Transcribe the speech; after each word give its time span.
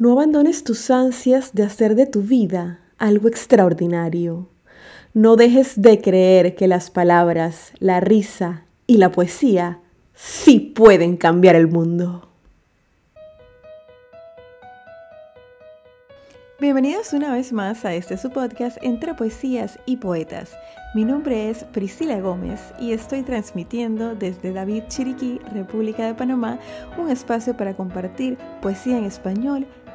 No 0.00 0.12
abandones 0.12 0.62
tus 0.62 0.92
ansias 0.92 1.54
de 1.54 1.64
hacer 1.64 1.96
de 1.96 2.06
tu 2.06 2.22
vida 2.22 2.78
algo 2.98 3.26
extraordinario. 3.26 4.48
No 5.12 5.34
dejes 5.34 5.82
de 5.82 6.00
creer 6.00 6.54
que 6.54 6.68
las 6.68 6.92
palabras, 6.92 7.72
la 7.80 7.98
risa 7.98 8.62
y 8.86 8.98
la 8.98 9.10
poesía 9.10 9.80
sí 10.14 10.60
pueden 10.60 11.16
cambiar 11.16 11.56
el 11.56 11.66
mundo. 11.66 12.28
Bienvenidos 16.60 17.12
una 17.12 17.32
vez 17.32 17.52
más 17.52 17.84
a 17.84 17.94
este 17.94 18.18
su 18.18 18.30
podcast 18.30 18.78
entre 18.82 19.14
poesías 19.14 19.80
y 19.84 19.96
poetas. 19.96 20.52
Mi 20.94 21.04
nombre 21.04 21.50
es 21.50 21.64
Priscila 21.64 22.20
Gómez 22.20 22.60
y 22.80 22.92
estoy 22.92 23.22
transmitiendo 23.22 24.14
desde 24.14 24.52
David 24.52 24.84
Chiriquí, 24.88 25.40
República 25.52 26.06
de 26.06 26.14
Panamá, 26.14 26.60
un 26.96 27.10
espacio 27.10 27.56
para 27.56 27.74
compartir 27.74 28.38
poesía 28.60 28.96
en 28.96 29.04
español 29.04 29.66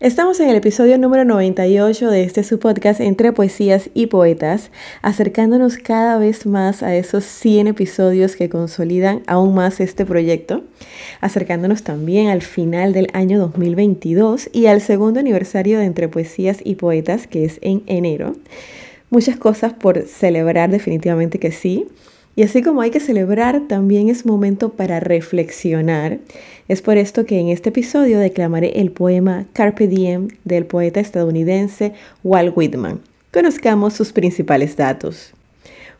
Estamos 0.00 0.38
en 0.40 0.50
el 0.50 0.56
episodio 0.56 0.98
número 0.98 1.24
98 1.24 2.10
de 2.10 2.24
este 2.24 2.44
su 2.44 2.58
podcast 2.58 3.00
entre 3.00 3.32
poesías 3.32 3.90
y 3.94 4.06
poetas, 4.08 4.70
acercándonos 5.02 5.78
cada 5.78 6.18
vez 6.18 6.46
más 6.46 6.82
a 6.82 6.94
esos 6.94 7.24
100 7.24 7.68
episodios 7.68 8.36
que 8.36 8.48
consolidan 8.48 9.22
aún 9.26 9.54
más 9.54 9.80
este 9.80 10.04
proyecto, 10.04 10.64
acercándonos 11.20 11.84
también 11.84 12.28
al 12.28 12.42
final 12.42 12.92
del 12.92 13.08
año 13.12 13.38
2022 13.38 14.50
y 14.52 14.66
al 14.66 14.80
segundo 14.80 15.20
aniversario 15.20 15.78
de 15.78 15.86
Entre 15.86 16.08
Poesías 16.08 16.58
y 16.62 16.74
Poetas, 16.74 17.26
que 17.26 17.44
es 17.44 17.58
en 17.62 17.82
enero. 17.86 18.34
Muchas 19.10 19.36
cosas 19.36 19.72
por 19.72 20.02
celebrar 20.02 20.70
definitivamente 20.70 21.38
que 21.38 21.52
sí. 21.52 21.86
Y 22.36 22.42
así 22.42 22.62
como 22.62 22.80
hay 22.80 22.90
que 22.90 23.00
celebrar, 23.00 23.68
también 23.68 24.08
es 24.08 24.26
momento 24.26 24.70
para 24.70 24.98
reflexionar. 25.00 26.18
Es 26.66 26.82
por 26.82 26.96
esto 26.96 27.24
que 27.26 27.38
en 27.38 27.48
este 27.48 27.68
episodio 27.68 28.18
declamaré 28.18 28.80
el 28.80 28.90
poema 28.90 29.46
Carpe 29.52 29.86
Diem 29.86 30.28
del 30.44 30.66
poeta 30.66 31.00
estadounidense 31.00 31.92
Walt 32.24 32.56
Whitman. 32.56 33.00
Conozcamos 33.32 33.94
sus 33.94 34.12
principales 34.12 34.76
datos. 34.76 35.32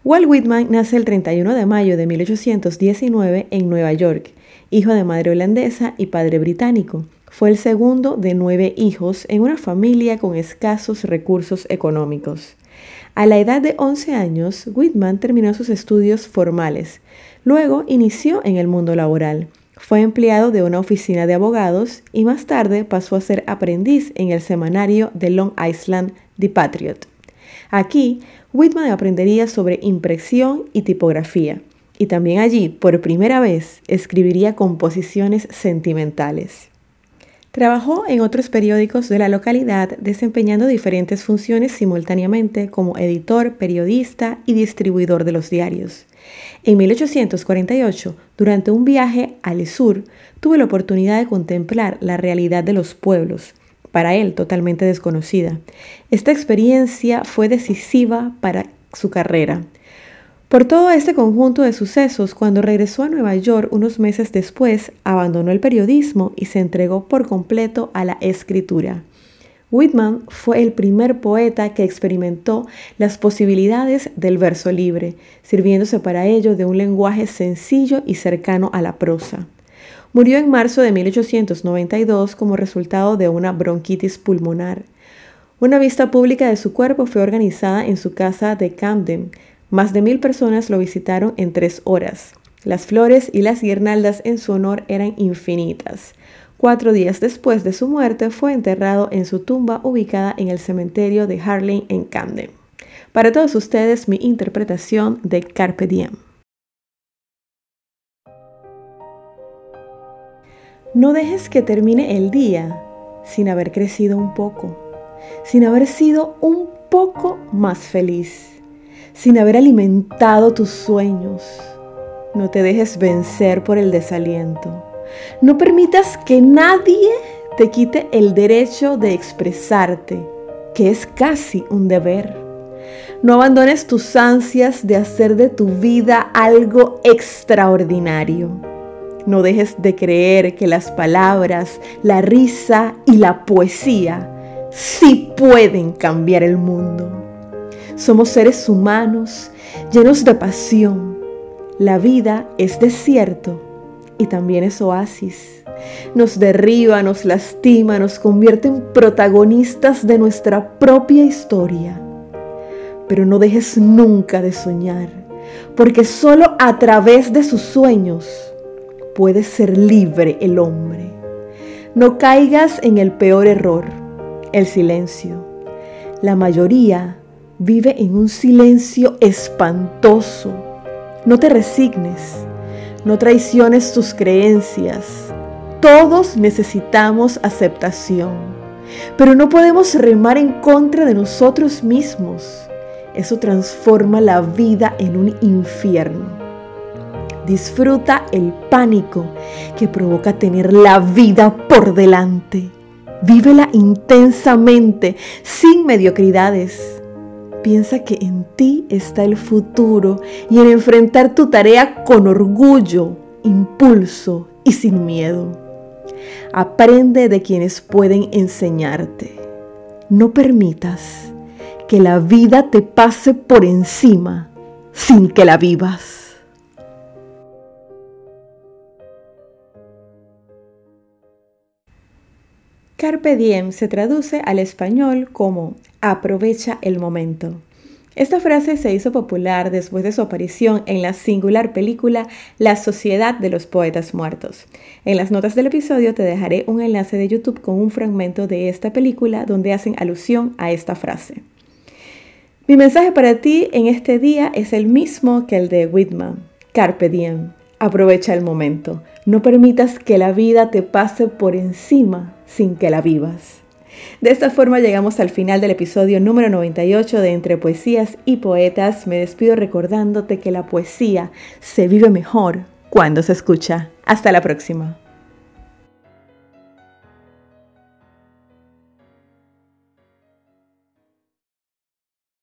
Walt 0.03 0.27
Whitman 0.27 0.69
nace 0.71 0.97
el 0.97 1.05
31 1.05 1.55
de 1.55 1.67
mayo 1.67 1.97
de 1.97 2.07
1819 2.07 3.47
en 3.51 3.71
Nueva 3.71 3.93
York, 3.93 4.33
hijo 4.71 4.93
de 4.93 5.05
madre 5.05 5.31
holandesa 5.31 5.95
y 5.97 6.07
padre 6.07 6.39
británico. 6.39 7.05
Fue 7.31 7.49
el 7.49 7.59
segundo 7.59 8.17
de 8.17 8.35
nueve 8.35 8.75
hijos 8.77 9.25
en 9.29 9.43
una 9.43 9.57
familia 9.57 10.19
con 10.19 10.37
escasos 10.37 11.05
recursos 11.05 11.67
económicos. 11.69 12.55
A 13.17 13.27
la 13.27 13.39
edad 13.39 13.63
de 13.63 13.77
11 13.79 14.13
años, 14.13 14.69
Whitman 14.75 15.21
terminó 15.21 15.55
sus 15.55 15.69
estudios 15.69 16.27
formales. 16.27 17.01
Luego 17.45 17.85
inició 17.87 18.45
en 18.45 18.57
el 18.57 18.67
mundo 18.67 18.97
laboral. 18.97 19.47
Fue 19.77 20.01
empleado 20.01 20.51
de 20.51 20.65
una 20.65 20.81
oficina 20.81 21.29
de 21.29 21.35
abogados 21.35 22.03
y 22.13 22.25
más 22.25 22.47
tarde 22.47 22.85
pasó 22.85 23.15
a 23.15 23.21
ser 23.21 23.45
aprendiz 23.47 24.11
en 24.17 24.33
el 24.33 24.41
semanario 24.41 25.13
de 25.15 25.31
Long 25.31 25.53
Island 25.65 26.13
The 26.41 26.49
Patriot. 26.49 27.07
Aquí, 27.71 28.19
Whitman 28.53 28.91
aprendería 28.91 29.47
sobre 29.47 29.79
impresión 29.81 30.65
y 30.73 30.83
tipografía, 30.83 31.61
y 31.99 32.07
también 32.07 32.41
allí, 32.41 32.69
por 32.69 33.01
primera 33.01 33.39
vez, 33.39 33.81
escribiría 33.87 34.57
composiciones 34.57 35.47
sentimentales. 35.53 36.74
Trabajó 37.55 38.03
en 38.09 38.21
otros 38.21 38.49
periódicos 38.49 39.09
de 39.09 39.21
la 39.21 39.29
localidad 39.29 39.97
desempeñando 39.99 40.67
diferentes 40.67 41.23
funciones 41.23 41.71
simultáneamente 41.71 42.69
como 42.69 42.99
editor, 42.99 43.53
periodista 43.55 44.39
y 44.45 44.55
distribuidor 44.55 45.23
de 45.23 45.31
los 45.31 45.51
diarios. 45.51 46.05
En 46.65 46.77
1848, 46.79 48.17
durante 48.37 48.73
un 48.73 48.85
viaje 48.85 49.37
al 49.45 49.65
sur, 49.69 50.03
tuvo 50.41 50.57
la 50.57 50.65
oportunidad 50.65 51.21
de 51.21 51.29
contemplar 51.29 51.97
la 52.01 52.17
realidad 52.17 52.65
de 52.65 52.73
los 52.73 52.97
pueblos, 52.97 53.55
para 53.93 54.17
él 54.17 54.35
totalmente 54.35 54.85
desconocida. 54.85 55.61
Esta 56.11 56.33
experiencia 56.33 57.23
fue 57.23 57.49
decisiva 57.49 58.33
para 58.41 58.67
su 58.93 59.11
carrera. 59.11 59.63
Por 60.55 60.67
todo 60.67 60.93
este 60.93 61.15
conjunto 61.15 61.63
de 61.63 61.73
sucesos, 61.73 62.33
cuando 62.33 62.63
regresó 62.63 63.03
a 63.03 63.09
Nueva 63.09 63.35
York 63.35 63.73
unos 63.73 63.99
meses 63.99 64.31
después, 64.31 64.93
abandonó 65.03 65.51
el 65.51 65.59
periodismo 65.59 66.31
y 66.37 66.45
se 66.45 66.61
entregó 66.61 67.09
por 67.09 67.27
completo 67.27 67.91
a 67.93 68.05
la 68.05 68.19
escritura. 68.21 69.03
Whitman 69.73 70.23
fue 70.29 70.63
el 70.63 70.73
primer 70.73 71.21
poeta 71.21 71.75
que 71.75 71.83
experimentó 71.83 72.69
las 72.99 73.19
posibilidades 73.19 74.11
del 74.15 74.39
verso 74.39 74.71
libre, 74.71 75.17
sirviéndose 75.43 75.99
para 75.99 76.27
ello 76.27 76.55
de 76.55 76.67
un 76.67 76.79
lenguaje 76.79 77.27
sencillo 77.27 78.05
y 78.07 78.15
cercano 78.15 78.71
a 78.73 78.81
la 78.81 78.97
prosa. 78.97 79.49
Murió 80.13 80.39
en 80.39 80.51
marzo 80.51 80.83
de 80.83 80.93
1892 80.93 82.37
como 82.37 82.55
resultado 82.55 83.17
de 83.17 83.29
una 83.29 83.51
bronquitis 83.51 84.19
pulmonar. 84.19 84.85
Una 85.59 85.81
vista 85.81 86.13
pública 86.13 86.49
de 86.49 86.57
su 86.57 86.73
cuerpo 86.73 87.07
fue 87.07 87.23
organizada 87.23 87.85
en 87.85 87.97
su 87.97 88.15
casa 88.15 88.55
de 88.55 88.77
Camden, 88.77 89.33
más 89.71 89.93
de 89.93 90.03
mil 90.03 90.21
personas 90.21 90.71
lo 90.71 90.79
visitaron 90.79 91.35
en 91.37 91.53
tres 91.53 91.83
horas. 91.85 92.35
Las 92.65 92.87
flores 92.87 93.31
y 93.33 93.43
las 93.43 93.61
guirnaldas 93.61 94.23
en 94.25 94.39
su 94.39 94.53
honor 94.53 94.85
eran 94.89 95.15
infinitas. 95.17 96.15
Cuatro 96.57 96.93
días 96.93 97.21
después 97.21 97.63
de 97.63 97.73
su 97.73 97.89
muerte 97.89 98.31
fue 98.31 98.53
enterrado 98.53 99.09
en 99.13 99.27
su 99.27 99.41
tumba 99.41 99.81
ubicada 99.83 100.35
en 100.39 100.49
el 100.49 100.59
cementerio 100.59 101.27
de 101.27 101.41
Harlem 101.41 101.83
en 101.89 102.05
Camden. 102.05 102.51
Para 103.13 103.33
todos 103.33 103.55
ustedes 103.55 104.09
mi 104.09 104.17
interpretación 104.17 105.21
de 105.23 105.43
Carpe 105.43 105.87
Diem. 105.87 106.13
No 110.95 111.13
dejes 111.13 111.49
que 111.49 111.61
termine 111.61 112.17
el 112.17 112.31
día 112.31 112.81
sin 113.25 113.49
haber 113.49 113.73
crecido 113.73 114.17
un 114.17 114.33
poco, 114.33 114.79
sin 115.45 115.65
haber 115.65 115.87
sido 115.87 116.37
un 116.41 116.71
poco 116.89 117.37
más 117.53 117.79
feliz 117.79 118.54
sin 119.15 119.39
haber 119.39 119.57
alimentado 119.57 120.53
tus 120.53 120.69
sueños. 120.69 121.43
No 122.35 122.51
te 122.51 122.63
dejes 122.63 122.99
vencer 122.99 123.65
por 123.65 123.79
el 123.79 123.91
desaliento. 123.91 124.85
No 125.41 125.57
permitas 125.57 126.19
que 126.19 126.41
nadie 126.41 127.09
te 127.57 127.71
quite 127.71 128.09
el 128.13 128.35
derecho 128.35 128.97
de 128.97 129.15
expresarte, 129.15 130.19
que 130.75 130.91
es 130.91 131.07
casi 131.07 131.65
un 131.71 131.87
deber. 131.87 132.37
No 133.23 133.35
abandones 133.35 133.87
tus 133.87 134.17
ansias 134.17 134.87
de 134.87 134.97
hacer 134.97 135.37
de 135.37 135.49
tu 135.49 135.67
vida 135.67 136.21
algo 136.35 137.01
extraordinario. 137.05 138.51
No 139.27 139.41
dejes 139.41 139.81
de 139.81 139.95
creer 139.95 140.57
que 140.57 140.67
las 140.67 140.91
palabras, 140.91 141.81
la 142.03 142.21
risa 142.21 142.97
y 143.07 143.17
la 143.17 143.47
poesía 143.47 144.69
sí 144.71 145.33
pueden 145.37 145.93
cambiar 145.93 146.43
el 146.43 146.59
mundo. 146.59 147.24
Somos 147.97 148.29
seres 148.31 148.69
humanos 148.69 149.51
llenos 149.93 150.25
de 150.25 150.35
pasión. 150.35 151.17
La 151.79 151.99
vida 151.99 152.49
es 152.59 152.81
desierto 152.81 153.61
y 154.19 154.27
también 154.27 154.65
es 154.65 154.81
oasis. 154.81 155.65
Nos 156.15 156.41
derriba, 156.41 157.05
nos 157.05 157.25
lastima, 157.25 158.01
nos 158.01 158.19
convierte 158.19 158.69
en 158.69 158.83
protagonistas 158.93 160.07
de 160.07 160.19
nuestra 160.19 160.77
propia 160.79 161.25
historia. 161.25 162.01
Pero 163.09 163.27
no 163.27 163.39
dejes 163.39 163.79
nunca 163.79 164.43
de 164.43 164.53
soñar, 164.53 165.09
porque 165.77 166.05
solo 166.05 166.57
a 166.59 166.79
través 166.81 167.33
de 167.33 167.45
sus 167.45 167.61
sueños 167.61 168.29
puede 169.15 169.45
ser 169.45 169.79
libre 169.79 170.37
el 170.41 170.59
hombre. 170.59 171.13
No 171.95 172.19
caigas 172.19 172.81
en 172.83 172.99
el 172.99 173.13
peor 173.13 173.47
error, 173.47 173.85
el 174.53 174.67
silencio. 174.67 175.45
La 176.23 176.35
mayoría 176.35 177.19
Vive 177.67 177.95
en 177.99 178.15
un 178.15 178.29
silencio 178.29 179.17
espantoso. 179.21 180.53
No 181.25 181.39
te 181.39 181.49
resignes, 181.49 182.45
no 183.07 183.19
traiciones 183.19 183.95
tus 183.95 184.13
creencias. 184.13 185.33
Todos 185.81 186.37
necesitamos 186.37 187.41
aceptación, 187.43 188.33
pero 189.17 189.35
no 189.35 189.49
podemos 189.49 189.95
remar 189.95 190.37
en 190.37 190.61
contra 190.61 191.07
de 191.07 191.15
nosotros 191.15 191.83
mismos. 191.83 192.69
Eso 193.15 193.39
transforma 193.39 194.21
la 194.21 194.43
vida 194.43 194.95
en 194.99 195.17
un 195.17 195.35
infierno. 195.41 196.27
Disfruta 197.47 198.27
el 198.31 198.53
pánico 198.69 199.25
que 199.79 199.89
provoca 199.89 200.35
tener 200.35 200.71
la 200.71 200.99
vida 200.99 201.57
por 201.67 201.95
delante. 201.95 202.69
Vívela 203.23 203.71
intensamente, 203.73 205.17
sin 205.43 205.87
mediocridades. 205.87 207.01
Piensa 207.65 208.01
que 208.01 208.19
en 208.21 208.45
ti 208.57 208.85
está 208.91 209.25
el 209.25 209.39
futuro 209.39 210.21
y 210.51 210.59
en 210.59 210.69
enfrentar 210.69 211.35
tu 211.35 211.49
tarea 211.49 212.05
con 212.05 212.29
orgullo, 212.29 213.17
impulso 213.43 214.49
y 214.65 214.73
sin 214.73 215.07
miedo. 215.07 215.51
Aprende 216.53 217.31
de 217.31 217.41
quienes 217.41 217.81
pueden 217.81 218.29
enseñarte. 218.33 219.41
No 220.11 220.35
permitas 220.35 221.33
que 221.89 222.01
la 222.01 222.19
vida 222.19 222.69
te 222.71 222.83
pase 222.83 223.33
por 223.33 223.65
encima 223.65 224.51
sin 224.93 225.31
que 225.31 225.47
la 225.47 225.57
vivas. 225.57 226.14
Carpe 232.97 233.37
diem 233.37 233.73
se 233.73 233.89
traduce 233.89 234.41
al 234.45 234.61
español 234.61 235.29
como 235.33 235.75
aprovecha 236.01 236.79
el 236.81 237.01
momento. 237.01 237.55
Esta 238.15 238.39
frase 238.39 238.77
se 238.77 238.95
hizo 238.95 239.11
popular 239.11 239.73
después 239.73 240.05
de 240.05 240.13
su 240.13 240.23
aparición 240.23 240.85
en 240.87 241.03
la 241.03 241.13
singular 241.15 241.73
película 241.73 242.29
La 242.59 242.77
Sociedad 242.77 243.35
de 243.35 243.51
los 243.51 243.67
Poetas 243.67 244.15
Muertos. 244.15 244.67
En 245.05 245.17
las 245.17 245.33
notas 245.33 245.57
del 245.57 245.67
episodio 245.67 246.15
te 246.15 246.23
dejaré 246.23 246.63
un 246.69 246.81
enlace 246.81 247.17
de 247.17 247.27
YouTube 247.27 247.61
con 247.61 247.81
un 247.81 247.91
fragmento 247.91 248.47
de 248.47 248.69
esta 248.69 248.93
película 248.93 249.45
donde 249.45 249.73
hacen 249.73 249.97
alusión 249.99 250.55
a 250.59 250.71
esta 250.71 250.95
frase. 250.95 251.43
Mi 252.69 252.77
mensaje 252.77 253.11
para 253.11 253.41
ti 253.41 253.69
en 253.73 253.89
este 253.89 254.21
día 254.21 254.53
es 254.55 254.73
el 254.73 254.87
mismo 254.87 255.49
que 255.49 255.57
el 255.57 255.69
de 255.69 255.87
Whitman. 255.87 256.39
Carpe 256.73 257.09
diem. 257.09 257.54
Aprovecha 257.79 258.35
el 258.35 258.43
momento. 258.43 259.03
No 259.27 259.43
permitas 259.43 259.99
que 259.99 260.19
la 260.19 260.33
vida 260.33 260.71
te 260.71 260.83
pase 260.83 261.29
por 261.29 261.57
encima 261.57 262.35
sin 262.47 262.77
que 262.77 262.91
la 262.91 263.01
vivas. 263.01 263.63
De 264.21 264.31
esta 264.31 264.51
forma 264.51 264.81
llegamos 264.81 265.21
al 265.21 265.31
final 265.31 265.61
del 265.61 265.71
episodio 265.71 266.21
número 266.21 266.49
98 266.51 267.21
de 267.21 267.33
Entre 267.33 267.57
Poesías 267.57 268.19
y 268.25 268.37
Poetas. 268.37 269.07
Me 269.07 269.19
despido 269.19 269.57
recordándote 269.57 270.39
que 270.39 270.51
la 270.51 270.67
poesía 270.67 271.31
se 271.61 271.89
vive 271.89 272.11
mejor 272.11 272.61
cuando 272.91 273.23
se 273.23 273.33
escucha. 273.33 273.91
Hasta 274.05 274.33
la 274.33 274.41
próxima. 274.41 274.99